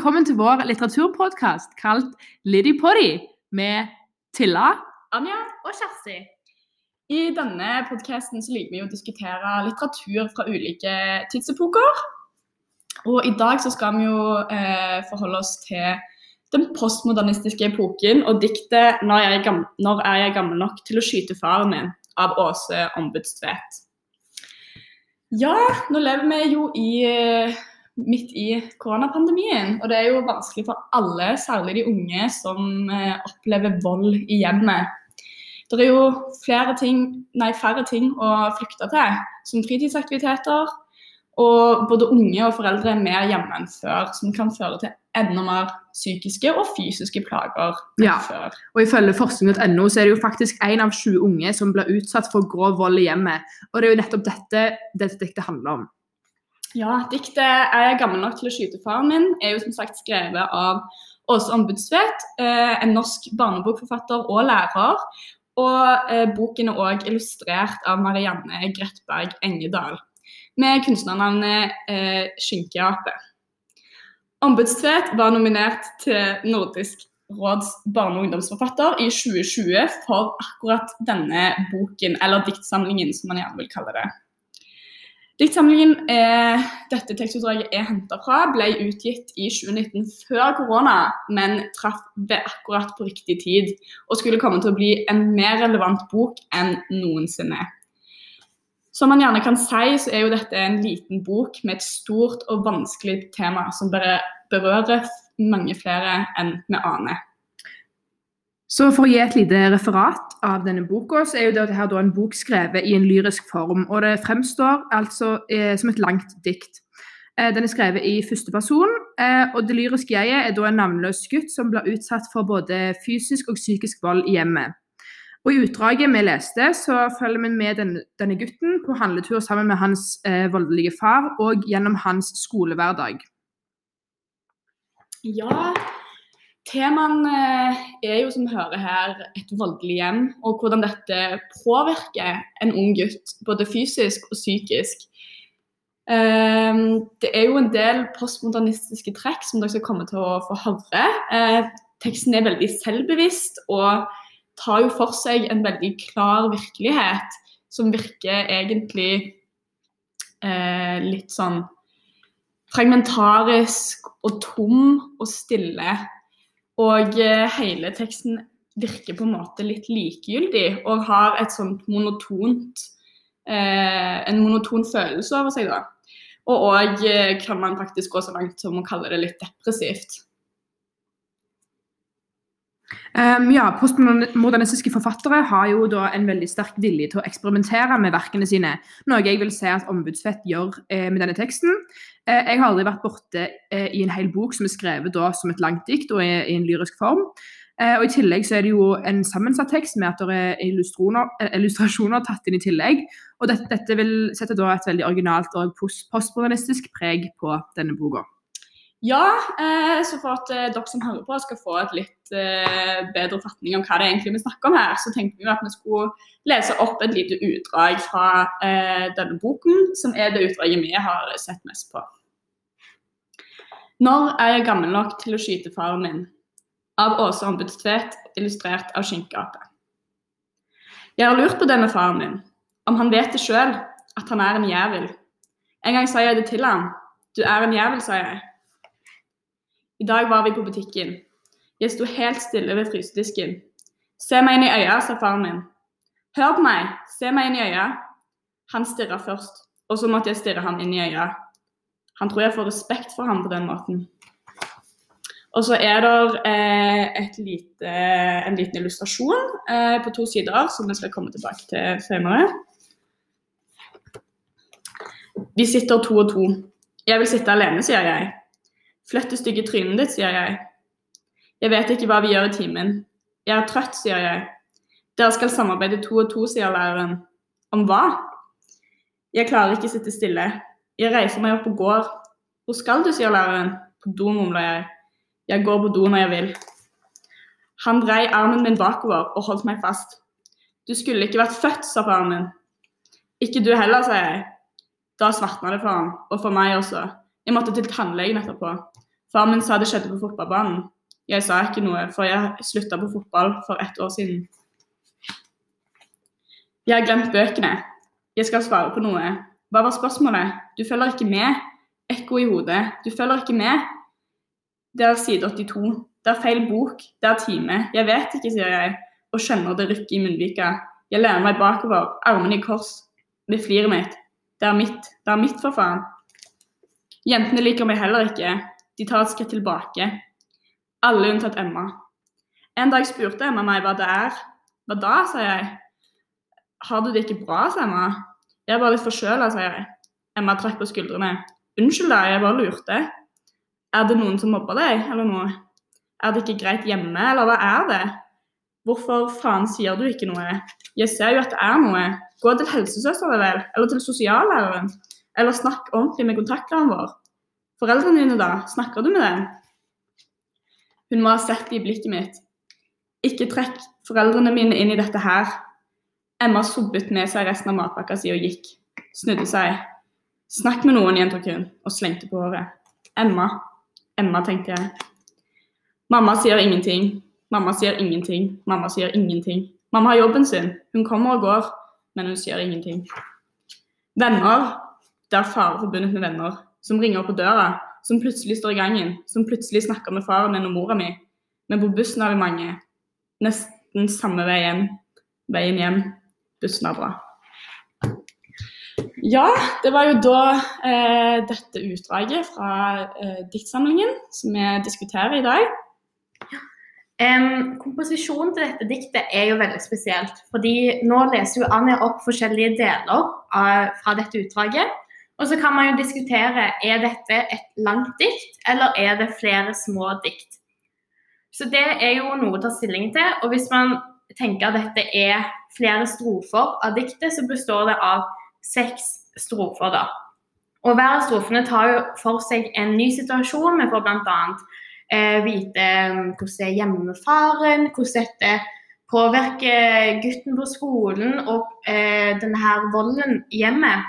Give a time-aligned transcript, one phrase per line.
[0.00, 2.14] Velkommen til vår litteraturpodkast kalt
[2.48, 3.18] Liddy Poddy
[3.52, 3.90] med
[4.32, 4.70] Tilla.
[5.12, 6.14] Anja og Kjersti.
[7.12, 10.94] I denne podkasten liker vi å diskutere litteratur fra ulike
[11.34, 12.00] tidsepoker.
[13.12, 16.00] Og i dag så skal vi jo eh, forholde oss til
[16.56, 19.52] den postmodernistiske epoken og diktet 'Når er, jeg
[19.84, 23.84] når er jeg gammel nok til å skyte faren min' av Åse Ombudstvedt.
[25.44, 25.60] Ja,
[25.92, 27.60] nå lever vi jo i eh,
[28.06, 28.46] midt i
[28.82, 29.78] koronapandemien.
[29.82, 34.40] Og det er jo vanskelig for alle, særlig de unge, som eh, opplever vold i
[34.42, 34.96] hjemmet.
[35.70, 36.06] Det er jo
[36.44, 37.02] flere ting,
[37.38, 40.72] nei, færre ting å flykte til, som fritidsaktiviteter.
[41.40, 45.42] Og både unge og foreldre er mer hjemme enn før, som kan føre til enda
[45.42, 48.18] mer psykiske og fysiske plager enn ja.
[48.22, 48.54] før.
[48.74, 52.30] Og Ifølge forskning.no så er det jo faktisk én av sju unge som blir utsatt
[52.32, 53.46] for grov vold i hjemmet.
[53.70, 54.66] Og det er jo nettopp dette
[54.98, 55.88] dette, diktet handler om.
[56.74, 59.96] Ja, diktet 'Er jeg gammel nok til å skyte faren min' er jo som sagt
[59.98, 60.82] skrevet av
[61.26, 64.96] Åse Ombudsvedt, eh, en norsk barnebokforfatter og lærer.
[65.56, 69.98] Og eh, boken er òg illustrert av Marianne Gretberg Engedal,
[70.56, 73.14] med kunstnernavnet eh, Skinkeape.
[74.42, 82.16] Ombudsvedt var nominert til Nordisk råds barne- og ungdomsforfatter i 2020 for akkurat denne boken,
[82.22, 84.08] eller diktsamlingen som man gjerne vil kalle det.
[85.40, 90.96] Diktsamlingen eh, dette tekstutdraget er henta fra, ble utgitt i 2019 før korona,
[91.32, 93.70] men traff det akkurat på riktig tid
[94.10, 97.62] og skulle komme til å bli en mer relevant bok enn noensinne.
[98.92, 102.44] Som man gjerne kan si, så er jo dette en liten bok med et stort
[102.52, 105.08] og vanskelig tema som berører
[105.40, 107.24] mange flere enn vi aner.
[108.70, 111.90] Så For å gi et lite referat av denne boka, så er jo dette her
[111.98, 113.88] en bok skrevet i en lyrisk form.
[113.90, 116.78] og Det fremstår altså eh, som et langt dikt.
[117.34, 120.78] Eh, den er skrevet i første person, eh, og det lyriske jeget er da en
[120.78, 124.78] navnløs gutt som blir utsatt for både fysisk og psykisk vold i hjemmet.
[125.42, 129.66] Og I utdraget vi leste, så følger vi med denne, denne gutten på handletur sammen
[129.66, 130.20] med hans
[130.52, 133.24] voldelige far og gjennom hans skolehverdag.
[135.24, 135.72] Ja,
[136.70, 142.42] Temaene eh, er jo, som vi hører her, et voldelig hjem, og hvordan dette påvirker
[142.62, 145.08] en ung gutt, både fysisk og psykisk.
[146.10, 150.56] Ehm, det er jo en del postmodernistiske trekk som dere skal komme til å få
[150.64, 151.04] høre.
[151.34, 151.68] Eh,
[152.02, 154.08] teksten er veldig selvbevisst og
[154.60, 157.38] tar jo for seg en veldig klar virkelighet
[157.70, 159.12] som virker egentlig
[160.42, 161.62] eh, litt sånn
[162.74, 164.82] fragmentarisk og tom
[165.20, 165.94] og stille.
[166.80, 168.40] Og eh, hele teksten
[168.80, 172.84] virker på en måte litt likegyldig og har et sånt monotont
[173.50, 175.68] eh, en monoton følelse over seg.
[175.68, 175.82] da.
[176.48, 180.22] Og òg eh, kan man faktisk gå så langt som å kalle det litt depressivt.
[183.10, 188.14] Um, ja, Postmodernistiske forfattere har jo da en veldig sterk vilje til å eksperimentere med
[188.14, 188.76] verkene sine,
[189.10, 191.74] noe jeg vil si at Ombudsfett gjør eh, med denne teksten.
[192.30, 195.32] Eh, jeg har aldri vært borte eh, i en hel bok som er skrevet da
[195.34, 197.26] som et langt dikt og i, i en lyrisk form.
[197.80, 200.50] Eh, og I tillegg så er det jo en sammensatt tekst med at det er
[200.60, 203.06] eh, illustrasjoner tatt inn i tillegg.
[203.40, 208.22] og Dette, dette vil sette da et veldig originalt og postmodernistisk preg på denne boka.
[209.02, 212.98] Ja, eh, så for at eh, dere som hører på skal få et litt eh,
[213.14, 215.62] bedre fatning om hva det er egentlig vi snakker om her, så tenkte vi at
[215.64, 216.10] vi skulle
[216.50, 218.26] lese opp et lite utdrag fra
[219.16, 222.02] denne boken, som er det utdraget vi har sett mest på.
[224.04, 226.20] Når er jeg gammel nok til å skyte faren min?
[227.00, 229.64] Av Åse Ombudstvedt, illustrert av Skinkeape.
[231.16, 232.36] Jeg har lurt på det med faren min,
[232.88, 233.72] om han vet det sjøl,
[234.20, 235.10] at han er en jævel.
[235.88, 236.90] En gang sa jeg det til ham.
[237.36, 238.40] Du er en jævel, sa jeg.
[240.00, 241.16] I dag var vi på butikken.
[241.80, 243.58] Jeg sto helt stille ved frysedisken.
[244.20, 245.58] Se meg inn i øya, sa faren min.
[246.38, 246.88] Hør på meg,
[247.18, 247.84] se meg inn i øya.
[248.72, 251.28] Han stirra først, og så måtte jeg stirre ham inn i øya.
[252.20, 254.00] Han tror jeg får respekt for ham på den måten.
[255.52, 257.94] Og så er det eh, lite,
[258.46, 262.48] en liten illustrasjon eh, på to sider som vi skal komme tilbake til senere.
[265.56, 266.50] Vi sitter to og to.
[267.06, 268.30] Jeg vil sitte alene, sier jeg.
[269.10, 270.58] Flytt det stygge trynet ditt, sier jeg.
[271.60, 272.92] Jeg vet ikke hva vi gjør i timen.
[273.48, 274.44] Jeg er trøtt, sier jeg.
[275.18, 277.18] Dere skal samarbeide to og to, sier læreren.
[277.74, 278.04] Om hva?
[279.34, 280.46] Jeg klarer ikke sitte stille.
[280.98, 282.08] Jeg reiser meg opp og går.
[282.64, 283.74] Hvor skal du, sier læreren.
[284.00, 284.86] På do, mumler jeg.
[285.50, 286.48] Jeg går på do når jeg vil.
[287.86, 290.18] Han brei armen min bakover og holdt meg fast.
[290.88, 292.48] Du skulle ikke vært født, sa faren min.
[293.40, 294.42] Ikke du heller, sa jeg.
[295.20, 297.06] Da svartna det for ham, og for meg også.
[297.46, 298.72] Jeg måtte til tannlegen etterpå.
[299.32, 300.88] Far min sa det skjedde på fotballbanen.
[301.30, 304.42] Jeg sa ikke noe, for jeg slutta på fotball for ett år siden.
[306.86, 307.76] Jeg har glemt bøkene.
[308.36, 309.28] Jeg skal svare på noe.
[309.70, 310.56] Hva var spørsmålet?
[310.78, 311.60] Du følger ikke med?
[312.10, 312.80] Ekko i hodet.
[313.04, 313.84] Du følger ikke med?
[314.98, 316.00] Det er side 82.
[316.24, 316.98] Det er feil bok.
[317.22, 317.76] Det er time.
[317.94, 318.96] Jeg vet ikke, sier jeg,
[319.30, 320.72] og skjønner det rykker i munnvika.
[321.10, 322.90] Jeg lener meg bakover, armene i kors,
[323.46, 324.18] med fliret mitt.
[324.60, 325.06] Det er mitt.
[325.22, 326.02] Det er mitt, for faen.
[327.28, 328.56] Jentene liker meg heller ikke.
[328.98, 330.08] De tar et skritt tilbake.
[331.06, 331.86] Alle unntatt Emma.
[332.76, 334.34] En dag spurte Emma meg hva det er.
[334.88, 335.70] Hva da, sa jeg.
[336.88, 338.08] Har du det ikke bra, sa Emma.
[338.66, 339.86] Jeg er bare litt forkjøla, sa jeg.
[340.38, 341.34] Emma trakk på skuldrene.
[341.80, 343.00] Unnskyld, da, jeg bare lurte.
[343.96, 345.46] Er det noen som mobber deg, eller noe?
[346.22, 348.02] Er det ikke greit hjemme, eller hva er det?
[348.88, 350.60] Hvorfor faen sier du ikke noe?
[350.98, 352.04] Jeg ser jo at det er noe.
[352.40, 354.88] Gå til helsesøster, vel, eller til sosiallæreren.
[355.38, 357.12] Eller snakk ordentlig med kontaktlæreren vår.
[357.80, 358.66] Foreldrene dine, da?
[358.68, 359.46] Snakker du med dem?
[361.10, 362.36] Hun må ha sett det i blikket mitt.
[363.26, 365.48] Ikke trekk foreldrene mine inn i dette her.
[366.40, 368.68] Emma sobbet med seg resten av matpakka si og gikk.
[369.16, 369.80] Snudde seg.
[370.50, 372.72] Snakk med noen, gjentok hun, og slengte på håret.
[373.18, 373.48] Emma.
[374.20, 375.08] Emma, tenkte jeg.
[376.10, 377.20] Mamma sier ingenting.
[377.50, 378.56] Mamma sier ingenting.
[378.66, 379.68] Mamma sier ingenting.
[379.92, 380.72] Mamma har jobben sin.
[380.94, 381.68] Hun kommer og går,
[382.16, 383.04] men hun sier ingenting.
[384.18, 384.76] Venner.
[385.30, 386.58] Det er fare forbundet med venner.
[386.80, 390.68] Som ringer på døra som plutselig står i gangen, som plutselig snakker med faren min
[390.68, 391.10] og mora mi.
[391.68, 392.70] Men på bussen har vi mange.
[393.44, 394.88] Nesten samme veien.
[395.52, 396.00] Veien hjem.
[396.62, 397.10] Bussen er bra.
[399.24, 399.46] Ja,
[399.84, 400.40] det var jo da
[400.84, 402.72] eh, dette utdraget fra
[403.20, 405.68] eh, diktsamlingen som vi diskuterer i dag.
[407.20, 410.40] Um, komposisjonen til dette diktet er jo veldig spesielt.
[410.48, 414.88] fordi Nå leser jo Anja opp forskjellige deler av, fra dette utdraget.
[415.40, 419.72] Og så kan man jo diskutere er dette et langt dikt, eller er det flere
[419.74, 420.58] små dikt.
[421.52, 423.38] Så det er jo noe å ta stilling til.
[423.42, 423.96] Og hvis man
[424.38, 428.26] tenker at dette er flere strofer av diktet, så består det av
[428.60, 429.08] seks
[429.40, 430.04] strofer, da.
[430.84, 433.80] Og hver av strofene tar jo for seg en ny situasjon.
[433.80, 434.38] Vi får bl.a.
[435.10, 438.52] Eh, vite mm, hvordan det er hjemme med faren, hvordan dette
[439.10, 444.06] påvirker gutten på skolen og eh, denne her volden i hjemmet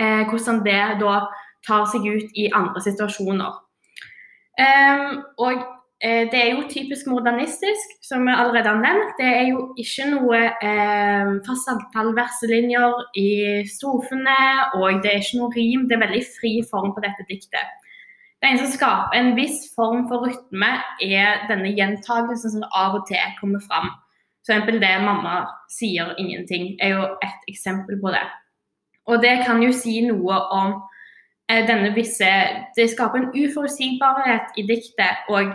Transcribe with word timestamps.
eh, 0.00 0.22
hvordan 0.30 0.64
det 0.66 0.80
da 1.02 1.18
tar 1.66 1.84
seg 1.92 2.06
ut 2.08 2.38
i 2.40 2.48
andre 2.56 2.80
situasjoner. 2.84 3.58
Um, 4.60 5.20
og 5.40 5.60
eh, 6.04 6.26
det 6.32 6.40
er 6.40 6.48
jo 6.54 6.68
typisk 6.68 7.08
modernistisk, 7.08 7.92
som 8.04 8.24
vi 8.26 8.34
allerede 8.34 8.72
har 8.72 8.80
nevnt. 8.80 9.14
Det 9.20 9.28
er 9.28 9.46
jo 9.52 9.66
ikke 9.80 10.08
noe 10.10 10.40
eh, 10.68 11.30
fast 11.46 11.70
antall 11.72 12.12
verselinjer 12.16 12.96
i 13.20 13.30
strofene, 13.68 14.40
og 14.80 15.04
det 15.04 15.12
er 15.12 15.22
ikke 15.22 15.42
noe 15.42 15.54
rim. 15.56 15.86
Det 15.88 15.96
er 15.96 16.04
veldig 16.06 16.24
fri 16.40 16.54
form 16.70 16.94
på 16.96 17.04
dette 17.04 17.28
diktet. 17.30 17.76
Det 18.40 18.48
eneste 18.48 18.70
som 18.70 18.76
skaper 18.78 19.16
en 19.18 19.34
viss 19.36 19.66
form 19.76 20.06
for 20.08 20.24
rytme, 20.24 20.70
er 21.04 21.42
denne 21.50 21.74
gjentagelsen 21.76 22.56
som 22.56 22.68
av 22.72 22.96
og 22.96 23.08
til 23.08 23.36
kommer 23.40 23.60
fram. 23.66 23.92
F.eks. 24.48 24.80
det 24.80 24.94
'mamma 25.04 25.44
sier 25.68 26.14
ingenting' 26.18 26.76
er 26.80 26.88
jo 26.96 27.02
et 27.20 27.42
eksempel 27.52 28.00
på 28.00 28.08
det. 28.08 28.24
Og 29.08 29.22
det 29.22 29.40
kan 29.46 29.62
jo 29.64 29.72
si 29.74 30.00
noe 30.06 30.36
om 30.54 30.74
eh, 31.50 31.64
denne 31.66 31.94
visse 31.96 32.30
Det 32.76 32.90
skaper 32.92 33.22
en 33.22 33.30
uforutsigbarhet 33.34 34.58
i 34.60 34.66
diktet 34.68 35.30
og 35.32 35.54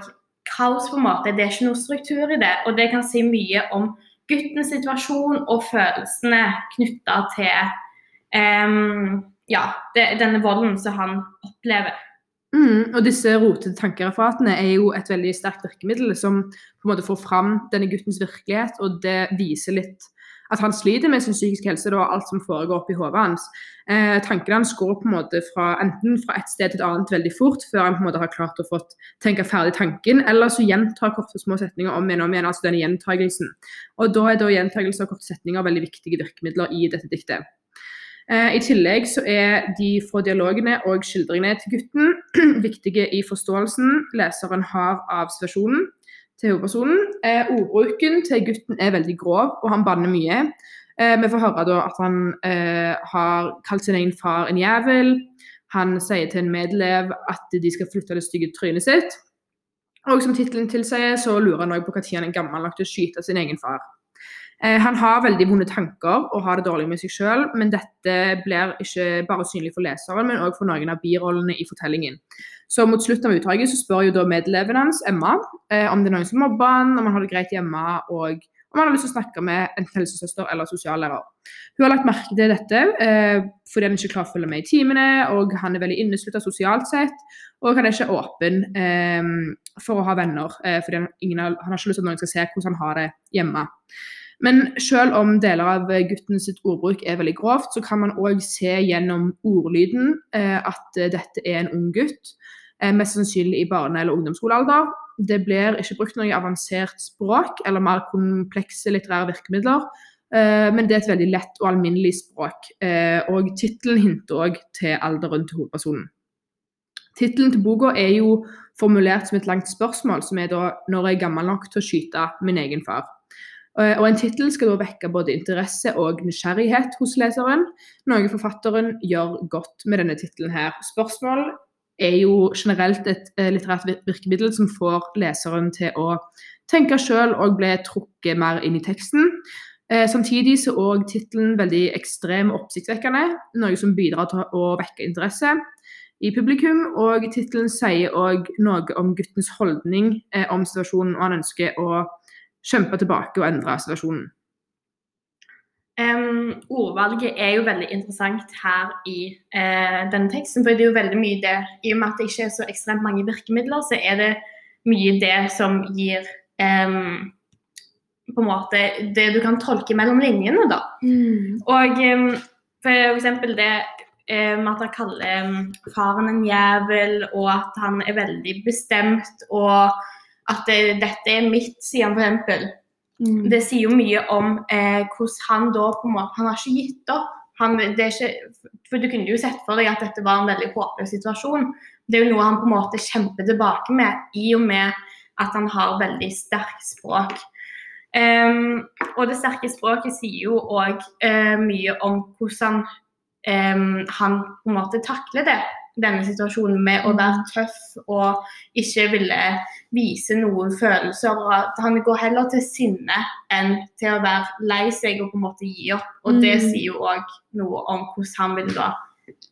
kaos, 0.50 0.89
på 0.89 1.00
en 1.00 1.06
måte. 1.07 1.33
Det 1.33 1.45
er 1.45 1.53
ikke 1.53 1.69
noe 1.69 1.80
struktur 1.80 2.33
i 2.33 2.42
det. 2.42 2.53
Og 2.65 2.77
det 2.77 2.89
kan 2.92 3.06
si 3.06 3.24
mye 3.25 3.65
om 3.75 3.94
guttens 4.30 4.71
situasjon 4.74 5.44
og 5.44 5.63
følelsene 5.69 6.42
knytta 6.75 7.19
til 7.36 7.71
um, 8.36 9.21
ja, 9.51 9.68
det, 9.95 10.07
denne 10.21 10.41
volden 10.44 10.77
som 10.81 10.98
han 10.98 11.15
opplever. 11.45 11.95
Mm, 12.56 12.95
og 12.95 13.01
disse 13.03 13.33
rotete 13.41 13.75
tankereferatene 13.75 14.53
er 14.56 14.69
jo 14.77 14.91
et 14.95 15.09
veldig 15.12 15.33
sterkt 15.36 15.65
virkemiddel 15.65 16.13
som 16.17 16.43
på 16.48 16.88
en 16.88 16.91
måte 16.93 17.05
får 17.05 17.17
fram 17.19 17.55
denne 17.74 17.89
guttens 17.91 18.22
virkelighet, 18.22 18.77
og 18.79 19.01
det 19.03 19.36
viser 19.39 19.75
litt 19.81 20.08
at 20.53 20.61
han 20.61 20.73
sliter 20.73 21.09
med 21.09 21.23
sin 21.23 21.33
psykiske 21.33 21.69
helse 21.69 21.93
og 21.93 22.13
alt 22.13 22.27
som 22.29 22.41
foregår 22.45 22.83
oppi 22.83 22.95
hodet 22.97 23.17
hans. 23.17 23.47
Eh, 23.89 24.17
tankene 24.25 24.59
hans 24.59 24.75
går 24.77 24.93
på 25.01 25.09
en 25.09 25.15
måte 25.15 25.41
fra, 25.51 25.71
enten 25.81 26.19
fra 26.23 26.37
et 26.39 26.51
sted 26.51 26.73
til 26.73 26.81
et 26.81 26.85
annet 26.85 27.11
veldig 27.13 27.33
fort, 27.37 27.65
før 27.71 27.87
han 27.87 27.97
på 27.97 28.03
en 28.03 28.09
måte 28.09 28.21
har 28.21 28.31
klart 28.33 28.61
å 28.61 28.67
få 28.69 28.81
tenke 29.23 29.45
ferdig 29.47 29.75
tanken, 29.77 30.23
eller 30.29 30.53
så 30.53 30.65
gjentar 30.65 31.15
korte 31.17 31.41
små 31.41 31.57
setninger 31.61 31.93
om 31.93 32.09
igjen 32.09 32.23
og 32.23 32.29
om 32.29 32.37
igjen, 32.37 32.49
altså 32.51 32.67
denne 32.67 32.81
gjentagelsen. 32.83 33.51
Og 34.01 34.15
da 34.15 34.29
er 34.31 34.41
da 34.41 34.53
gjentagelse 34.53 35.05
av 35.05 35.11
korte 35.11 35.27
setninger 35.27 35.65
veldig 35.65 35.85
viktige 35.89 36.21
virkemidler 36.21 36.73
i 36.73 36.89
dette 36.93 37.09
diktet. 37.11 37.45
Eh, 38.25 38.55
I 38.57 38.61
tillegg 38.65 39.05
så 39.05 39.21
er 39.29 39.67
de 39.77 39.99
få 40.09 40.23
dialogene 40.25 40.79
og 40.89 41.05
skildringene 41.05 41.59
til 41.61 41.75
gutten 41.75 42.15
viktige 42.65 43.05
i 43.13 43.21
forståelsen 43.25 43.99
leseren 44.17 44.65
har 44.65 45.03
av 45.13 45.29
situasjonen 45.35 45.85
til 46.39 46.54
hovedpersonen. 46.54 47.00
Eh, 47.25 47.51
ordbruken 47.51 48.22
til 48.27 48.46
gutten 48.48 48.80
er 48.80 48.96
veldig 48.96 49.18
grov, 49.20 49.58
og 49.63 49.70
han 49.72 49.86
banner 49.88 50.12
mye. 50.12 50.42
Eh, 51.00 51.15
vi 51.22 51.30
får 51.32 51.44
høre 51.44 51.65
da 51.68 51.82
at 51.84 51.98
han 52.00 52.20
eh, 52.48 52.96
har 53.13 53.51
kalt 53.68 53.86
sin 53.86 53.98
egen 54.00 54.13
far 54.22 54.48
en 54.51 54.60
jævel. 54.60 55.18
Han 55.75 56.00
sier 56.00 56.30
til 56.32 56.46
en 56.46 56.51
medelev 56.51 57.12
at 57.32 57.60
de 57.62 57.72
skal 57.72 57.89
flytte 57.92 58.15
det 58.15 58.24
stygge 58.24 58.54
trynet 58.56 58.86
sitt. 58.86 59.18
Og 60.08 60.22
som 60.22 60.36
tittelen 60.38 60.70
tilsier, 60.70 61.18
så 61.18 61.39
lurer 61.42 61.65
han 61.65 61.74
òg 61.74 61.86
på 61.86 61.94
når 61.96 62.12
han 62.13 62.30
er 62.30 62.36
gammel 62.36 62.63
nok 62.63 62.77
til 62.77 62.86
å 62.86 62.92
skyte 62.92 63.24
sin 63.25 63.42
egen 63.42 63.58
far. 63.58 63.82
Eh, 64.63 64.80
han 64.80 64.96
har 64.96 65.24
veldig 65.25 65.48
vonde 65.50 65.68
tanker 65.68 66.30
og 66.32 66.44
har 66.46 66.60
det 66.60 66.68
dårlig 66.70 66.88
med 66.88 67.01
seg 67.01 67.12
selv, 67.12 67.56
men 67.60 67.74
dette 67.74 68.15
blir 68.46 68.75
ikke 68.80 69.25
bare 69.27 69.48
synlig 69.50 69.74
for 69.75 69.84
leseren, 69.84 70.30
men 70.30 70.39
òg 70.39 70.56
for 70.56 70.70
noen 70.70 70.94
av 70.94 71.01
birollene 71.04 71.58
i 71.58 71.68
fortellingen. 71.68 72.22
Så 72.72 72.86
mot 72.89 73.03
slutten 73.03 73.29
av 73.29 73.38
utdraget 73.38 73.72
så 73.72 73.77
spør 73.79 74.07
jo 74.07 74.15
da 74.15 74.25
medelevene 74.29 74.88
hans, 74.88 75.03
Emma, 75.07 75.36
eh, 75.72 75.86
om 75.91 76.01
det 76.03 76.12
er 76.12 76.17
noen 76.17 76.27
som 76.29 76.41
mobber 76.41 76.77
han, 76.79 76.95
om 76.98 77.05
han 77.05 77.17
har 77.17 77.25
det 77.25 77.31
greit 77.31 77.53
hjemme, 77.53 77.84
og 78.10 78.41
om 78.75 78.81
han 78.81 78.89
har 78.89 78.95
lyst 78.95 79.05
til 79.07 79.13
å 79.13 79.15
snakke 79.15 79.43
med 79.45 79.77
en 79.79 79.88
helsesøster 79.93 80.50
eller 80.51 80.67
sosiallærer. 80.67 81.22
Hun 81.77 81.86
har 81.86 81.93
lagt 81.93 82.07
merke 82.07 82.36
til 82.36 82.51
dette 82.51 82.81
eh, 83.03 83.45
fordi 83.72 83.88
han 83.88 83.95
ikke 83.95 84.12
klarer 84.15 84.29
å 84.29 84.34
følge 84.34 84.50
med 84.51 84.63
i 84.63 84.67
timene, 84.67 85.05
og 85.36 85.53
han 85.62 85.77
er 85.77 85.84
veldig 85.84 86.00
inneslutta 86.03 86.41
sosialt 86.43 86.89
sett, 86.89 87.24
og 87.63 87.77
han 87.77 87.88
er 87.88 87.95
ikke 87.95 88.12
åpen 88.12 88.60
eh, 88.75 89.31
for 89.86 90.01
å 90.01 90.05
ha 90.07 90.17
venner, 90.19 90.60
eh, 90.67 90.81
fordi 90.84 91.01
han, 91.01 91.07
ingen, 91.24 91.43
han, 91.45 91.57
har 91.62 91.79
ikke 91.79 91.93
lyst 91.93 92.01
til 92.01 92.05
at 92.05 92.10
noen 92.10 92.22
skal 92.22 92.34
se 92.34 92.45
hvordan 92.51 92.74
han 92.74 92.81
har 92.81 93.01
det 93.01 93.07
hjemme. 93.38 93.65
Men 94.44 94.74
selv 94.82 95.15
om 95.15 95.39
deler 95.39 95.63
av 95.63 95.88
guttens 96.10 96.50
ordbruk 96.63 97.04
er 97.08 97.18
veldig 97.18 97.36
grovt, 97.38 97.72
så 97.74 97.82
kan 97.82 98.01
man 98.04 98.18
òg 98.20 98.42
se 98.44 98.74
gjennom 98.84 99.32
ordlyden 99.44 100.18
eh, 100.36 100.60
at 100.60 101.00
dette 101.00 101.44
er 101.46 101.63
en 101.63 101.72
ung 101.77 101.92
gutt 101.96 102.36
Eh, 102.84 102.92
mest 102.94 103.15
sannsynlig 103.15 103.62
i 103.62 103.70
barne- 103.70 104.01
eller 104.01 104.13
ungdomsskolealder. 104.13 104.88
Det 105.18 105.46
blir 105.46 105.77
ikke 105.80 105.96
brukt 105.98 106.18
noe 106.20 106.34
avansert 106.36 107.00
språk 107.00 107.63
eller 107.65 107.80
mer 107.80 108.04
komplekse 108.12 108.92
litterære 108.92 109.32
virkemidler. 109.32 109.86
Eh, 110.36 110.74
men 110.75 110.88
det 110.88 110.96
er 110.96 111.04
et 111.04 111.13
veldig 111.13 111.30
lett 111.32 111.62
og 111.62 111.70
alminnelig 111.70 112.13
språk. 112.20 112.68
Eh, 112.82 113.22
og 113.30 113.56
tittelen 113.56 114.01
hinter 114.01 114.36
òg 114.36 114.60
til 114.75 114.98
alderen 115.00 115.48
til 115.48 115.62
hovedpersonen. 115.62 116.10
Tittelen 117.15 117.54
til 117.54 117.63
boka 117.63 117.94
er 117.96 118.18
jo 118.18 118.46
formulert 118.77 119.30
som 119.30 119.38
et 119.38 119.48
langt 119.48 119.72
spørsmål, 119.72 120.22
som 120.22 120.38
er 120.38 120.48
da 120.48 120.74
'Når 120.89 121.08
jeg 121.08 121.15
er 121.15 121.20
gammel 121.20 121.46
nok 121.46 121.72
til 121.72 121.80
å 121.80 121.88
skyte 121.88 122.32
min 122.42 122.58
egen 122.58 122.82
far'. 122.84 123.08
Eh, 123.79 123.98
og 124.00 124.08
En 124.08 124.15
tittel 124.15 124.51
skal 124.55 124.72
da 124.72 124.79
vekke 124.79 125.12
både 125.12 125.34
interesse 125.36 125.91
og 126.00 126.24
nysgjerrighet 126.24 126.96
hos 127.00 127.17
leseren, 127.20 127.65
noe 128.08 128.32
forfatteren 128.32 128.96
gjør 129.03 129.41
godt 129.51 129.84
med 129.86 130.00
denne 130.00 130.15
tittelen 130.20 130.53
her. 130.55 130.72
Spørsmål 130.94 131.50
er 132.00 132.15
jo 132.22 132.53
generelt 132.55 133.08
et 133.08 133.32
eh, 133.38 133.51
litterært 133.51 133.88
virkemiddel 134.08 134.53
som 134.55 134.72
får 134.72 135.12
leseren 135.20 135.72
til 135.75 135.91
å 136.00 136.15
tenke 136.72 137.00
sjøl 137.00 137.36
og 137.36 137.60
bli 137.60 137.74
trukket 137.84 138.39
mer 138.39 138.63
inn 138.63 138.79
i 138.79 138.84
teksten. 138.84 139.34
Eh, 139.91 140.08
samtidig 140.08 140.55
så 140.63 140.72
er 140.72 140.82
òg 140.88 141.08
tittelen 141.12 141.60
veldig 141.60 141.86
ekstrem 142.00 142.53
og 142.53 142.63
oppsiktsvekkende, 142.63 143.27
noe 143.60 143.75
som 143.79 143.96
bidrar 143.98 144.32
til 144.32 144.48
å 144.55 144.75
vekke 144.79 145.03
interesse 145.03 145.51
i 146.24 146.32
publikum. 146.32 146.96
Og 146.96 147.27
tittelen 147.27 147.67
sier 147.70 148.15
òg 148.15 148.48
noe 148.63 148.88
om 148.96 149.12
guttens 149.20 149.51
holdning 149.60 150.13
om 150.48 150.63
situasjonen, 150.63 151.17
og 151.20 151.27
han 151.27 151.41
ønsker 151.44 151.75
å 151.75 152.05
kjempe 152.65 152.98
tilbake 153.01 153.41
og 153.41 153.48
endre 153.48 153.77
situasjonen. 153.81 154.25
Um, 155.95 156.50
ordvalget 156.67 157.38
er 157.39 157.53
jo 157.55 157.62
veldig 157.63 157.88
interessant 157.95 158.51
her 158.60 158.89
i 159.07 159.29
uh, 159.55 160.01
denne 160.12 160.27
teksten. 160.34 160.65
For 160.65 160.75
det 160.75 160.84
er 160.84 160.89
jo 160.89 160.98
veldig 160.98 161.19
mye 161.22 161.39
det 161.43 161.55
I 161.88 161.93
og 161.95 162.01
med 162.01 162.10
at 162.10 162.19
det 162.19 162.27
ikke 162.27 162.48
er 162.50 162.51
så 162.57 162.67
ekstremt 162.67 163.05
mange 163.05 163.24
virkemidler, 163.27 163.86
så 163.88 164.00
er 164.01 164.19
det 164.19 164.31
mye 164.89 165.15
det 165.22 165.38
som 165.55 165.79
gir 165.95 166.27
um, 166.60 167.31
på 168.36 168.43
en 168.43 168.50
måte 168.50 168.81
det 169.15 169.29
du 169.38 169.39
kan 169.39 169.60
tolke 169.62 169.95
mellom 169.95 170.19
linjene, 170.19 170.67
da. 170.67 170.81
Og 171.72 172.03
um, 172.12 172.27
for 172.84 173.15
eksempel 173.15 173.55
det 173.57 173.72
eh, 174.27 174.57
med 174.60 174.72
at 174.74 174.84
han 174.84 174.93
kaller 174.93 175.48
faren 175.95 176.29
en 176.29 176.43
jævel, 176.45 177.24
og 177.34 177.50
at 177.53 177.79
han 177.81 178.01
er 178.05 178.17
veldig 178.19 178.55
bestemt, 178.65 179.45
og 179.50 179.95
at 180.51 180.67
det, 180.67 180.97
dette 181.01 181.31
er 181.31 181.47
mitt, 181.49 181.77
sier 181.83 182.09
han 182.09 182.17
f.eks. 182.17 182.25
eksempel. 182.25 182.67
Det 183.49 183.61
sier 183.63 183.87
jo 183.87 183.95
mye 183.95 184.25
om 184.33 184.57
eh, 184.67 185.05
hvordan 185.15 185.35
han 185.47 185.69
da 185.71 185.85
på 185.95 186.09
en 186.09 186.15
måte 186.17 186.35
Han 186.35 186.49
har 186.49 186.57
ikke 186.59 186.73
gitt 186.75 187.11
opp. 187.13 187.31
Han, 187.61 187.77
det 187.79 188.09
ikke, 188.11 188.31
for 188.89 188.99
Du 188.99 189.07
kunne 189.07 189.29
jo 189.29 189.37
sett 189.39 189.61
for 189.63 189.79
deg 189.79 189.87
at 189.87 190.03
dette 190.03 190.23
var 190.25 190.41
en 190.41 190.49
veldig 190.51 190.73
håpløs 190.73 191.13
situasjon. 191.15 191.69
Det 192.11 192.19
er 192.19 192.25
jo 192.25 192.33
noe 192.33 192.43
han 192.43 192.59
på 192.59 192.67
en 192.67 192.73
måte 192.75 192.99
kjemper 192.99 193.47
tilbake 193.47 193.95
med, 193.95 194.25
i 194.35 194.49
og 194.57 194.65
med 194.67 194.91
at 195.39 195.55
han 195.55 195.69
har 195.71 195.95
veldig 196.01 196.27
sterkt 196.35 196.83
språk. 196.83 197.39
Um, 198.15 198.83
og 199.15 199.27
det 199.27 199.39
sterke 199.39 199.71
språket 199.71 200.13
sier 200.15 200.45
jo 200.45 200.59
òg 200.59 201.01
mye 201.59 201.95
om 202.05 202.21
hvordan 202.37 202.83
um, 202.83 204.03
han 204.19 204.37
på 204.43 204.71
en 204.71 204.77
måte 204.77 205.01
takler 205.03 205.47
det, 205.47 205.57
denne 206.01 206.25
situasjonen 206.27 206.81
med 206.83 207.05
å 207.07 207.13
være 207.15 207.45
tøff 207.53 207.75
og 208.07 208.43
ikke 208.75 209.07
ville 209.13 209.39
vise 209.95 210.35
noen 210.39 210.73
følelser. 210.79 211.29
og 211.31 211.53
at 211.53 211.81
Han 211.81 212.01
går 212.03 212.17
heller 212.17 212.49
til 212.51 212.61
sinne 212.61 213.19
enn 213.51 213.77
til 213.99 214.13
å 214.13 214.21
være 214.23 214.67
lei 214.67 214.89
seg 214.91 215.21
og 215.21 215.31
på 215.31 215.39
en 215.39 215.45
måte 215.47 215.65
gi 215.69 215.91
opp. 215.95 216.07
Og 216.25 216.41
det 216.41 216.55
Mm. 216.61 216.69
sier 216.69 216.85
jo 216.85 216.99
òg 216.99 217.23
noe 217.53 217.83
om 217.87 218.07
hvordan 218.15 218.35
han 218.37 218.55
vil 218.55 218.73
da 218.75 218.93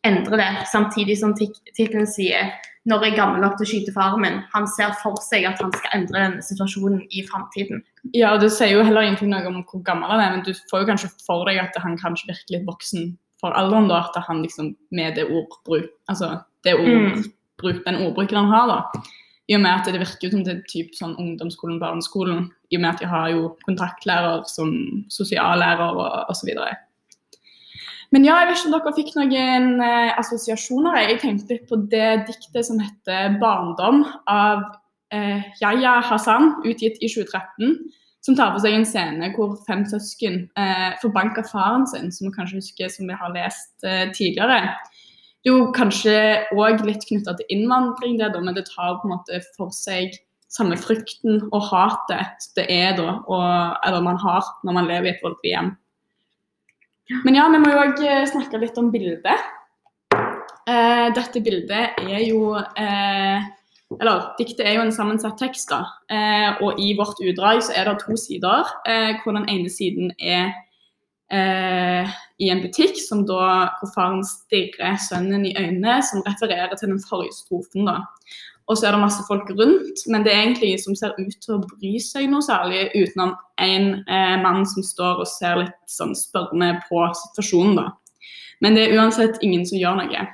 endre 0.04 0.36
det. 0.36 0.66
Samtidig 0.72 1.18
som 1.18 1.34
tittelen 1.34 2.06
sier 2.06 2.52
'Når 2.86 3.02
jeg 3.02 3.12
er 3.12 3.16
gammel 3.16 3.40
nok 3.40 3.56
til 3.56 3.64
å 3.64 3.68
skyte 3.70 3.92
faren 3.94 4.20
min'. 4.20 4.44
Han 4.52 4.66
ser 4.66 4.92
for 5.02 5.16
seg 5.16 5.46
at 5.46 5.58
han 5.58 5.72
skal 5.72 5.90
endre 5.94 6.20
denne 6.20 6.42
situasjonen 6.42 7.00
i 7.10 7.22
framtiden. 7.24 7.82
Ja, 8.12 8.34
og 8.34 8.40
det 8.40 8.52
sier 8.52 8.76
jo 8.76 8.82
heller 8.84 9.00
ingenting 9.00 9.30
noe 9.30 9.46
om 9.46 9.64
hvor 9.64 9.82
gammel 9.82 10.10
han 10.10 10.20
er, 10.20 10.36
men 10.36 10.44
du 10.44 10.52
får 10.52 10.80
jo 10.80 10.86
kanskje 10.92 11.10
for 11.26 11.46
deg 11.46 11.56
at 11.58 11.72
han 11.78 11.96
kanskje 11.96 12.28
virker 12.28 12.58
litt 12.58 12.66
voksen 12.66 13.16
for 13.44 13.56
alderen, 13.58 13.90
da, 13.90 14.00
at 14.08 14.24
han 14.28 14.40
liksom 14.44 14.72
med 14.96 15.18
det 15.18 15.26
ordbruk, 15.28 15.90
altså 16.08 16.38
det 16.64 16.78
ordbruk, 16.78 17.82
den 17.84 18.00
ordbruken 18.06 18.40
han 18.40 18.52
har, 18.52 18.72
da. 18.72 19.04
I 19.44 19.58
og 19.58 19.60
med 19.60 19.74
at 19.74 19.90
det 19.92 20.00
virker 20.00 20.32
som 20.32 20.44
det 20.46 20.54
er 20.54 20.62
typ 20.70 20.94
sånn 20.96 21.18
ungdomsskolen, 21.20 21.76
barneskolen, 21.82 22.46
i 22.72 22.78
og 22.78 22.80
med 22.84 22.94
at 22.94 23.02
de 23.02 23.10
har 23.10 23.28
jo 23.34 23.50
kontaktlærer 23.66 24.46
som 24.48 24.72
sosiallærer 25.12 26.00
og 26.00 26.32
osv. 26.32 26.54
Men 28.14 28.24
ja, 28.24 28.38
jeg 28.40 28.48
vet 28.48 28.62
ikke 28.62 28.70
om 28.70 28.76
dere 28.78 28.94
fikk 28.96 29.10
noen 29.18 29.68
eh, 29.84 30.14
assosiasjoner. 30.22 30.96
Jeg 31.02 31.20
tenkte 31.20 31.58
litt 31.58 31.68
på 31.68 31.76
det 31.92 32.08
diktet 32.30 32.70
som 32.70 32.80
heter 32.80 33.36
'Barndom' 33.36 34.06
av 34.30 34.64
eh, 35.12 35.44
Yahya 35.60 35.98
Hassan, 36.08 36.54
utgitt 36.64 36.96
i 37.02 37.10
2013 37.12 37.76
som 38.24 38.36
tar 38.38 38.54
for 38.54 38.64
seg 38.64 38.76
en 38.78 38.86
scene 38.88 39.30
hvor 39.34 39.54
fem 39.68 39.84
søsken 39.88 40.44
eh, 40.60 40.90
forbanker 41.02 41.44
faren 41.50 41.84
sin, 41.90 42.10
som 42.12 42.28
vi 42.28 42.36
kanskje 42.36 42.62
husker 42.62 42.92
som 42.92 43.10
vi 43.10 43.16
har 43.20 43.32
lest 43.34 43.84
eh, 43.84 44.06
tidligere. 44.16 44.74
Det 45.44 45.52
er 45.52 45.58
jo 45.58 45.72
kanskje 45.76 46.14
òg 46.56 46.84
litt 46.88 47.04
knytta 47.04 47.36
til 47.36 47.50
innvandring, 47.52 48.16
det 48.20 48.30
da, 48.32 48.40
men 48.40 48.56
det 48.56 48.64
tar 48.70 48.96
på 49.00 49.10
en 49.10 49.16
måte 49.18 49.42
for 49.58 49.74
seg 49.76 50.16
samme 50.54 50.78
frykten 50.78 51.42
og 51.50 51.66
hatet 51.68 52.46
det 52.56 52.64
er 52.70 52.94
da, 52.96 53.18
og, 53.26 53.74
eller 53.84 54.04
man 54.06 54.20
har 54.22 54.46
når 54.64 54.78
man 54.78 54.88
lever 54.88 55.10
i 55.10 55.12
et 55.12 55.24
voldelig 55.24 55.50
hjem. 55.50 55.74
Men 57.26 57.36
ja, 57.36 57.44
vi 57.52 57.60
må 57.60 57.74
jo 57.74 57.82
òg 57.82 58.00
snakke 58.30 58.62
litt 58.62 58.78
om 58.80 58.88
bildet. 58.94 59.50
Eh, 60.64 61.06
dette 61.12 61.42
bildet 61.44 61.98
er 62.00 62.22
jo 62.24 62.54
eh, 62.56 63.44
eller 64.00 64.30
diktet 64.38 64.64
er 64.66 64.78
jo 64.78 64.84
en 64.84 64.94
sammensatt 64.94 65.38
tekst, 65.40 65.70
da. 65.70 65.84
Eh, 66.10 66.62
og 66.64 66.80
i 66.80 66.92
vårt 66.98 67.20
utdrag 67.22 67.62
så 67.66 67.74
er 67.76 67.88
det 67.88 68.00
to 68.02 68.16
sider, 68.20 68.70
eh, 68.88 69.16
hvor 69.22 69.36
den 69.36 69.48
ene 69.50 69.72
siden 69.72 70.12
er 70.18 70.52
eh, 71.32 72.14
i 72.38 72.50
en 72.52 72.62
butikk 72.64 72.98
som 73.00 73.24
da, 73.28 73.70
hvor 73.80 73.92
faren 73.94 74.24
stirrer 74.26 74.98
sønnen 75.08 75.46
i 75.48 75.54
øynene, 75.58 76.00
som 76.06 76.24
refererer 76.26 76.74
til 76.78 76.92
den 76.92 77.02
forrige 77.08 77.36
strofen. 77.36 77.86
da. 77.90 78.02
Og 78.66 78.78
så 78.78 78.88
er 78.88 78.94
det 78.94 79.02
masse 79.02 79.24
folk 79.28 79.50
rundt, 79.58 80.06
men 80.08 80.24
det 80.24 80.32
er 80.32 80.40
egentlig 80.40 80.70
ingen 80.70 80.84
som 80.86 80.96
ser 80.96 81.18
ut 81.18 81.34
til 81.44 81.56
å 81.58 81.64
bry 81.66 81.98
seg 82.00 82.30
noe 82.32 82.44
særlig, 82.44 82.86
utenom 82.96 83.34
en 83.60 83.90
eh, 84.08 84.36
mann 84.40 84.64
som 84.66 84.86
står 84.86 85.20
og 85.20 85.28
ser 85.28 85.60
litt 85.60 85.76
sånn 85.90 86.14
spørrende 86.16 86.78
på 86.88 87.02
situasjonen, 87.20 87.76
da. 87.82 87.90
Men 88.64 88.78
det 88.78 88.86
er 88.86 88.96
uansett 88.96 89.42
ingen 89.44 89.66
som 89.68 89.76
gjør 89.76 89.98
noe. 90.00 90.24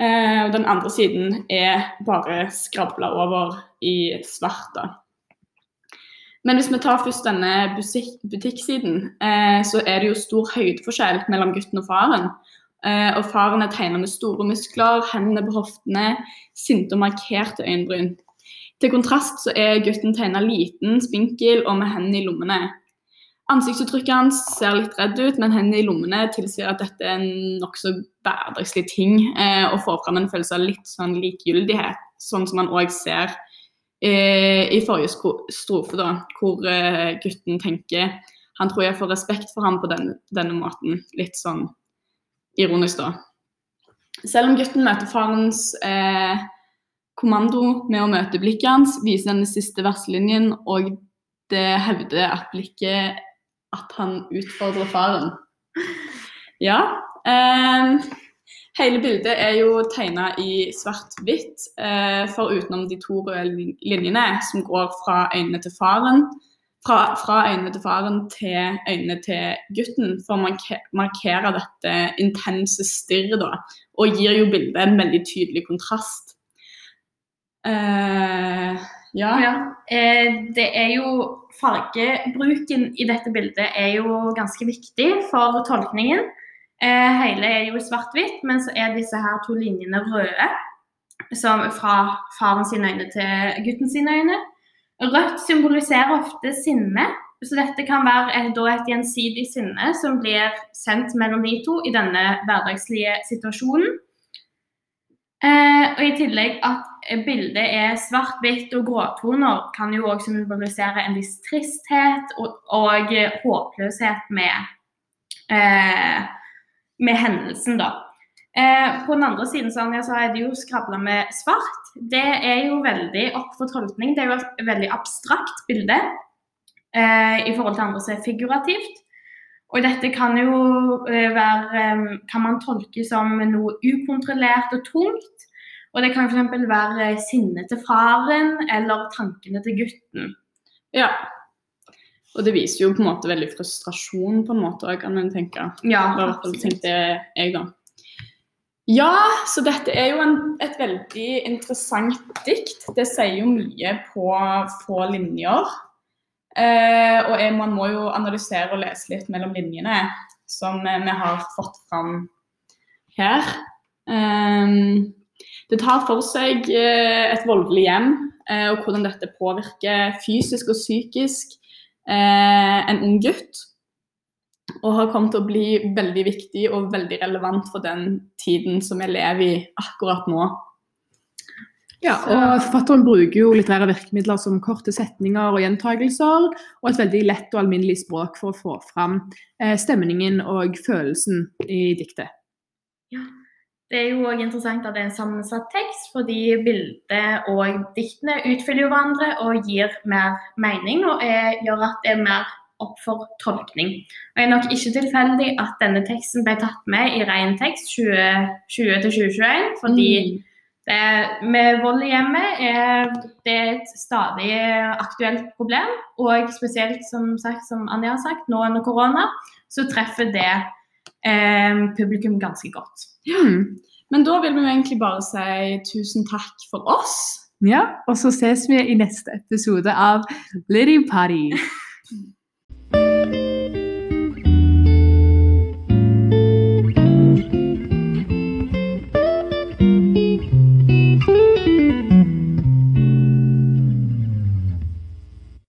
Eh, 0.00 0.44
og 0.44 0.52
den 0.52 0.66
andre 0.68 0.90
siden 0.92 1.46
er 1.50 1.96
bare 2.06 2.50
skrabla 2.52 3.08
over 3.16 3.56
i 3.80 4.12
svart. 4.24 4.70
da. 4.74 4.88
Men 6.44 6.56
hvis 6.56 6.68
vi 6.70 6.78
tar 6.78 7.02
først 7.02 7.24
denne 7.26 7.74
butikksiden, 8.30 9.10
eh, 9.20 9.64
så 9.64 9.80
er 9.86 10.00
det 10.00 10.08
jo 10.12 10.20
stor 10.20 10.52
høydeforskjell 10.54 11.24
mellom 11.28 11.54
gutten 11.56 11.80
og 11.80 11.88
faren. 11.88 12.28
Eh, 12.86 13.16
og 13.18 13.24
faren 13.32 13.62
er 13.62 13.72
tegna 13.72 13.98
med 13.98 14.12
store 14.12 14.46
muskler, 14.46 15.02
hendene 15.12 15.42
på 15.42 15.56
hoftene, 15.56 16.16
sinte 16.54 16.94
og 16.94 17.02
markerte 17.02 17.64
øyenbryn. 17.66 18.14
Til 18.80 18.92
kontrast 18.92 19.42
så 19.42 19.54
er 19.56 19.80
gutten 19.82 20.14
tegna 20.14 20.40
liten, 20.44 21.00
spinkel 21.00 21.64
og 21.66 21.80
med 21.80 21.88
hendene 21.88 22.20
i 22.20 22.26
lommene. 22.26 22.60
Ansiktsuttrykket 23.50 24.14
hans 24.14 24.38
ser 24.58 24.74
litt 24.76 24.94
redd 24.98 25.18
ut, 25.18 25.38
men 25.38 25.54
hendene 25.54 25.80
i 25.80 25.86
lommene 25.86 26.26
tilsier 26.34 26.68
at 26.70 26.82
dette 26.82 27.02
er 27.02 27.16
en 27.16 27.58
nokså 27.62 27.94
hverdagslig 28.26 28.86
ting, 28.90 29.20
eh, 29.38 29.66
og 29.70 29.82
får 29.86 30.02
fram 30.04 30.20
en 30.20 30.30
følelse 30.30 30.58
av 30.58 30.66
litt 30.66 30.90
sånn 30.90 31.16
likegyldighet, 31.22 32.02
sånn 32.20 32.46
som 32.50 32.60
man 32.60 32.72
òg 32.74 32.90
ser 32.92 33.30
eh, 34.02 34.66
i 34.74 34.82
forrige 34.84 35.14
strofe, 35.54 35.96
da, 35.98 36.26
hvor 36.40 36.66
eh, 36.66 37.14
gutten 37.22 37.62
tenker 37.62 38.18
han 38.56 38.70
tror 38.72 38.86
jeg 38.86 38.96
får 38.96 39.10
respekt 39.12 39.52
for 39.54 39.66
ham 39.66 39.80
på 39.82 39.88
den, 39.92 40.14
denne 40.34 40.56
måten. 40.56 41.02
Litt 41.18 41.36
sånn 41.36 41.66
ironisk, 42.60 43.02
da. 43.02 43.12
Selv 44.24 44.50
om 44.50 44.56
gutten 44.56 44.86
møter 44.86 45.08
farens 45.10 45.74
eh, 45.84 46.40
kommando 47.20 47.82
med 47.90 48.00
å 48.00 48.08
møte 48.08 48.40
blikket 48.40 48.70
hans, 48.70 48.96
viser 49.04 49.34
den 49.34 49.48
siste 49.48 49.84
verselinjen, 49.84 50.54
og 50.64 50.94
det 51.52 51.66
hevder 51.84 52.30
at 52.30 52.48
blikket 52.54 53.20
at 53.76 53.98
han 53.98 54.22
utfordrer 54.32 54.92
faren. 54.92 55.34
Ja. 56.56 56.78
Eh, 57.26 58.00
hele 58.78 59.00
bildet 59.02 59.34
er 59.34 59.56
jo 59.58 59.80
tegna 59.90 60.30
i 60.38 60.70
svart-hvitt, 60.76 61.68
eh, 61.78 62.24
for 62.34 62.54
utenom 62.54 62.88
de 62.88 62.98
to 63.02 63.22
røde 63.26 63.74
linjene 63.82 64.26
som 64.50 64.62
går 64.64 64.92
fra 65.02 65.16
øynene 65.34 65.62
til 65.62 65.72
faren, 65.78 66.26
fra, 66.86 67.16
fra 67.18 67.40
øynene 67.50 67.72
til 67.72 67.82
faren 67.82 68.20
til 68.30 68.78
øynene 68.88 69.18
til 69.26 69.56
gutten, 69.74 70.20
for 70.26 70.36
å 70.36 70.44
marke, 70.44 70.78
markere 70.94 71.54
dette 71.58 71.96
intense 72.22 72.86
stirret, 72.86 73.42
og 73.98 74.14
gir 74.14 74.38
jo 74.38 74.50
bildet 74.52 74.78
en 74.84 74.98
veldig 75.00 75.24
tydelig 75.32 75.66
kontrast. 75.66 76.36
Uh, 77.66 78.78
ja. 79.16 79.32
Ja, 79.42 79.52
eh, 79.90 80.44
det 80.54 80.68
er 80.76 80.92
jo 80.94 81.42
Fargebruken 81.56 82.90
i 83.00 83.06
dette 83.08 83.32
bildet 83.32 83.72
er 83.74 83.94
jo 83.96 84.30
ganske 84.36 84.66
viktig 84.68 85.08
for 85.30 85.64
tolkningen. 85.66 86.28
Eh, 86.82 87.12
hele 87.22 87.48
er 87.48 87.68
jo 87.70 87.80
svart-hvitt, 87.80 88.42
men 88.44 88.60
så 88.60 88.74
er 88.76 88.96
disse 88.96 89.16
her 89.16 89.38
to 89.46 89.56
linjene 89.56 90.02
røde. 90.12 90.48
Som 91.32 91.62
fra 91.72 91.94
faren 92.38 92.66
sine 92.68 92.92
øyne 92.92 93.06
til 93.14 93.62
gutten 93.64 93.90
sine 93.90 94.18
øyne. 94.18 94.36
Rødt 95.00 95.40
symboliserer 95.46 96.12
ofte 96.18 96.52
sinne, 96.64 97.06
så 97.44 97.56
dette 97.58 97.84
kan 97.88 98.04
være 98.06 98.52
da 98.56 98.66
et 98.72 98.88
gjensidig 98.88 99.44
sinne 99.52 99.92
som 100.00 100.20
blir 100.20 100.54
sendt 100.72 101.12
mellom 101.20 101.42
de 101.44 101.58
to 101.66 101.80
i 101.84 101.92
denne 101.92 102.24
hverdagslige 102.48 103.16
situasjonen. 103.28 103.98
Eh, 105.44 105.84
og 105.96 106.02
I 106.04 106.14
tillegg 106.16 106.62
at 106.64 107.10
bildet 107.26 107.66
er 107.80 107.98
svart-hvitt 108.00 108.72
og 108.78 108.86
gråtoner, 108.88 109.68
kan 109.76 109.92
jo 109.94 110.08
også 110.08 110.32
symbolisere 110.32 111.04
en 111.04 111.16
viss 111.18 111.36
tristhet 111.44 112.32
og, 112.40 112.56
og 112.72 113.12
håpløshet 113.44 114.32
med, 114.32 114.72
eh, 115.52 116.24
med 116.98 117.18
hendelsen, 117.20 117.78
da. 117.80 117.92
Eh, 118.56 119.06
på 119.06 119.14
den 119.14 119.24
andre 119.26 119.46
siden 119.46 119.72
så, 119.72 119.84
er 120.16 120.32
det 120.32 120.40
jo 120.40 120.54
skrabla 120.56 120.98
med 120.98 121.32
svart. 121.36 121.90
Det 121.94 122.24
er 122.24 122.66
jo 122.70 122.80
veldig 122.84 123.26
opp 123.36 123.56
for 123.58 123.68
tolkning. 123.68 124.14
Det 124.16 124.24
er 124.24 124.30
jo 124.30 124.38
et 124.38 124.62
veldig 124.64 124.88
abstrakt 124.96 125.66
bilde 125.68 125.98
eh, 126.96 127.44
i 127.50 127.52
forhold 127.56 127.76
til 127.76 127.86
andre 127.88 128.00
som 128.00 128.16
er 128.16 128.24
figurativt. 128.24 129.02
Og 129.74 129.82
dette 129.84 130.12
kan 130.14 130.38
jo 130.38 130.56
eh, 131.10 131.28
være 131.34 131.82
eh, 131.82 132.04
Kan 132.30 132.44
man 132.46 132.60
tolke 132.62 133.04
som 133.04 133.36
noe 133.50 133.76
ukontrollert 133.84 134.72
og 134.72 134.84
tungt. 134.88 135.48
Og 135.96 136.04
det 136.04 136.12
kan 136.12 136.28
f.eks. 136.28 136.66
være 136.68 137.14
sinnet 137.28 137.70
til 137.72 137.80
faren 137.86 138.56
eller 138.72 139.08
tankene 139.16 139.62
til 139.64 139.78
gutten. 139.80 140.34
Ja. 140.96 141.08
Og 142.36 142.44
det 142.44 142.52
viser 142.52 142.84
jo 142.84 142.92
på 142.92 143.00
en 143.02 143.08
måte 143.08 143.30
veldig 143.30 143.48
frustrasjon, 143.54 144.44
på 144.44 144.52
en 144.52 144.60
måte, 144.60 144.92
kan 145.00 145.16
man 145.16 145.32
tenke. 145.32 145.70
Ja, 145.88 146.10
tenkte 146.44 146.92
jeg 146.92 147.54
da. 147.54 147.64
Ja, 148.86 149.10
så 149.50 149.64
dette 149.66 149.90
er 149.90 150.12
jo 150.12 150.20
en, 150.22 150.36
et 150.62 150.76
veldig 150.78 151.30
interessant 151.48 152.20
dikt. 152.46 152.84
Det 152.94 153.06
sier 153.08 153.40
jo 153.40 153.48
mye 153.50 153.96
på 154.12 154.28
få 154.84 155.08
linjer. 155.10 155.72
Eh, 156.56 157.18
og 157.26 157.34
jeg, 157.40 157.56
man 157.56 157.74
må 157.74 157.88
jo 157.90 158.06
analysere 158.12 158.76
og 158.76 158.84
lese 158.84 159.10
litt 159.12 159.26
mellom 159.32 159.56
linjene, 159.56 160.04
som 160.46 160.78
vi 160.84 161.16
har 161.18 161.42
fått 161.56 161.80
fram 161.88 162.28
her. 163.18 163.50
Eh, 164.06 164.78
det 165.72 165.82
tar 165.82 166.06
for 166.06 166.22
seg 166.22 166.70
eh, 166.70 167.26
et 167.34 167.42
voldelig 167.48 167.88
hjem, 167.88 168.10
eh, 168.46 168.68
og 168.70 168.84
hvordan 168.84 169.08
dette 169.08 169.34
påvirker 169.40 170.14
fysisk 170.22 170.70
og 170.70 170.78
psykisk 170.78 171.56
eh, 171.58 171.65
en 172.06 173.02
ung 173.02 173.18
gutt. 173.24 173.64
Og 174.82 174.92
har 174.96 175.10
kommet 175.12 175.32
til 175.34 175.42
å 175.42 175.46
bli 175.46 175.66
veldig 175.96 176.22
viktig 176.26 176.64
og 176.74 176.92
veldig 176.92 177.20
relevant 177.22 177.68
for 177.72 177.82
den 177.84 178.30
tiden 178.42 178.80
som 178.84 179.00
vi 179.02 179.08
lever 179.10 179.44
i 179.46 179.58
akkurat 179.80 180.26
nå. 180.30 180.48
Ja, 182.04 182.16
og 182.28 182.60
Forfatteren 182.66 183.06
bruker 183.06 183.38
jo 183.40 183.54
litterære 183.56 183.88
virkemidler 183.88 184.38
som 184.38 184.60
korte 184.62 184.92
setninger 184.94 185.54
og 185.54 185.62
gjentagelser, 185.62 186.50
og 186.52 186.90
et 186.90 187.00
veldig 187.00 187.22
lett 187.26 187.54
og 187.56 187.62
alminnelig 187.62 188.02
språk 188.04 188.36
for 188.38 188.52
å 188.52 188.58
få 188.58 188.76
fram 188.92 189.18
eh, 189.62 189.74
stemningen 189.80 190.42
og 190.44 190.76
følelsen 190.86 191.46
i 191.66 191.96
diktet. 191.98 192.30
Ja, 193.14 193.24
Det 193.90 193.98
er 194.00 194.08
jo 194.10 194.24
også 194.26 194.42
interessant 194.42 194.86
at 194.86 194.94
det 194.96 195.02
er 195.02 195.08
en 195.08 195.18
sammensatt 195.20 195.68
tekst, 195.70 196.08
fordi 196.14 196.56
bildet 196.66 197.50
og 197.52 197.84
diktene 197.94 198.40
utfyller 198.50 198.82
jo 198.82 198.88
hverandre 198.90 199.28
og 199.44 199.68
gir 199.68 199.92
mer 200.10 200.40
mening, 200.58 201.04
og 201.06 201.22
er, 201.22 201.54
gjør 201.62 201.84
at 201.90 202.00
det 202.02 202.16
er 202.16 202.24
mer 202.24 202.48
opp 202.82 202.98
for 203.04 203.28
tolkning. 203.40 203.94
Og 204.34 204.36
Det 204.36 204.44
er 204.44 204.52
nok 204.52 204.66
ikke 204.74 204.92
tilfeldig 204.98 205.52
at 205.62 205.78
denne 205.80 206.02
teksten 206.08 206.44
ble 206.44 206.56
tatt 206.60 206.82
med 206.90 207.14
i 207.14 207.22
ren 207.30 207.54
tekst 207.62 207.94
2020-2021, 207.94 209.80
fordi 209.84 210.10
mm 210.34 210.44
det, 210.86 211.02
med 211.42 211.80
vold 211.82 212.04
i 212.06 212.12
hjemmet 212.12 212.60
er 212.62 213.08
det 213.46 213.56
et 213.72 213.92
stadig 213.98 214.52
aktuelt 214.94 215.48
problem. 215.58 215.90
Og 216.22 216.50
spesielt, 216.54 217.02
som, 217.10 217.34
sagt, 217.42 217.66
som 217.68 217.88
Anja 217.90 218.14
har 218.14 218.22
sagt, 218.22 218.46
nå 218.48 218.62
under 218.68 218.84
korona, 218.86 219.26
så 219.70 219.88
treffer 219.90 220.30
det 220.30 220.52
eh, 221.24 221.82
publikum 221.98 222.40
ganske 222.42 222.70
godt. 222.74 223.08
Mm. 223.28 223.78
Men 224.10 224.24
da 224.24 224.38
vil 224.42 224.54
vi 224.54 224.62
jo 224.62 224.70
egentlig 224.70 224.98
bare 225.00 225.22
si 225.24 225.80
tusen 225.90 226.26
takk 226.28 226.68
for 226.70 226.86
oss. 226.98 227.16
Ja, 227.64 227.82
og 228.08 228.18
så 228.20 228.30
ses 228.30 228.66
vi 228.68 228.78
i 228.78 228.94
neste 228.94 229.40
episode 229.40 229.92
av 229.92 230.28
Litty 230.68 231.00
Party. 231.10 231.50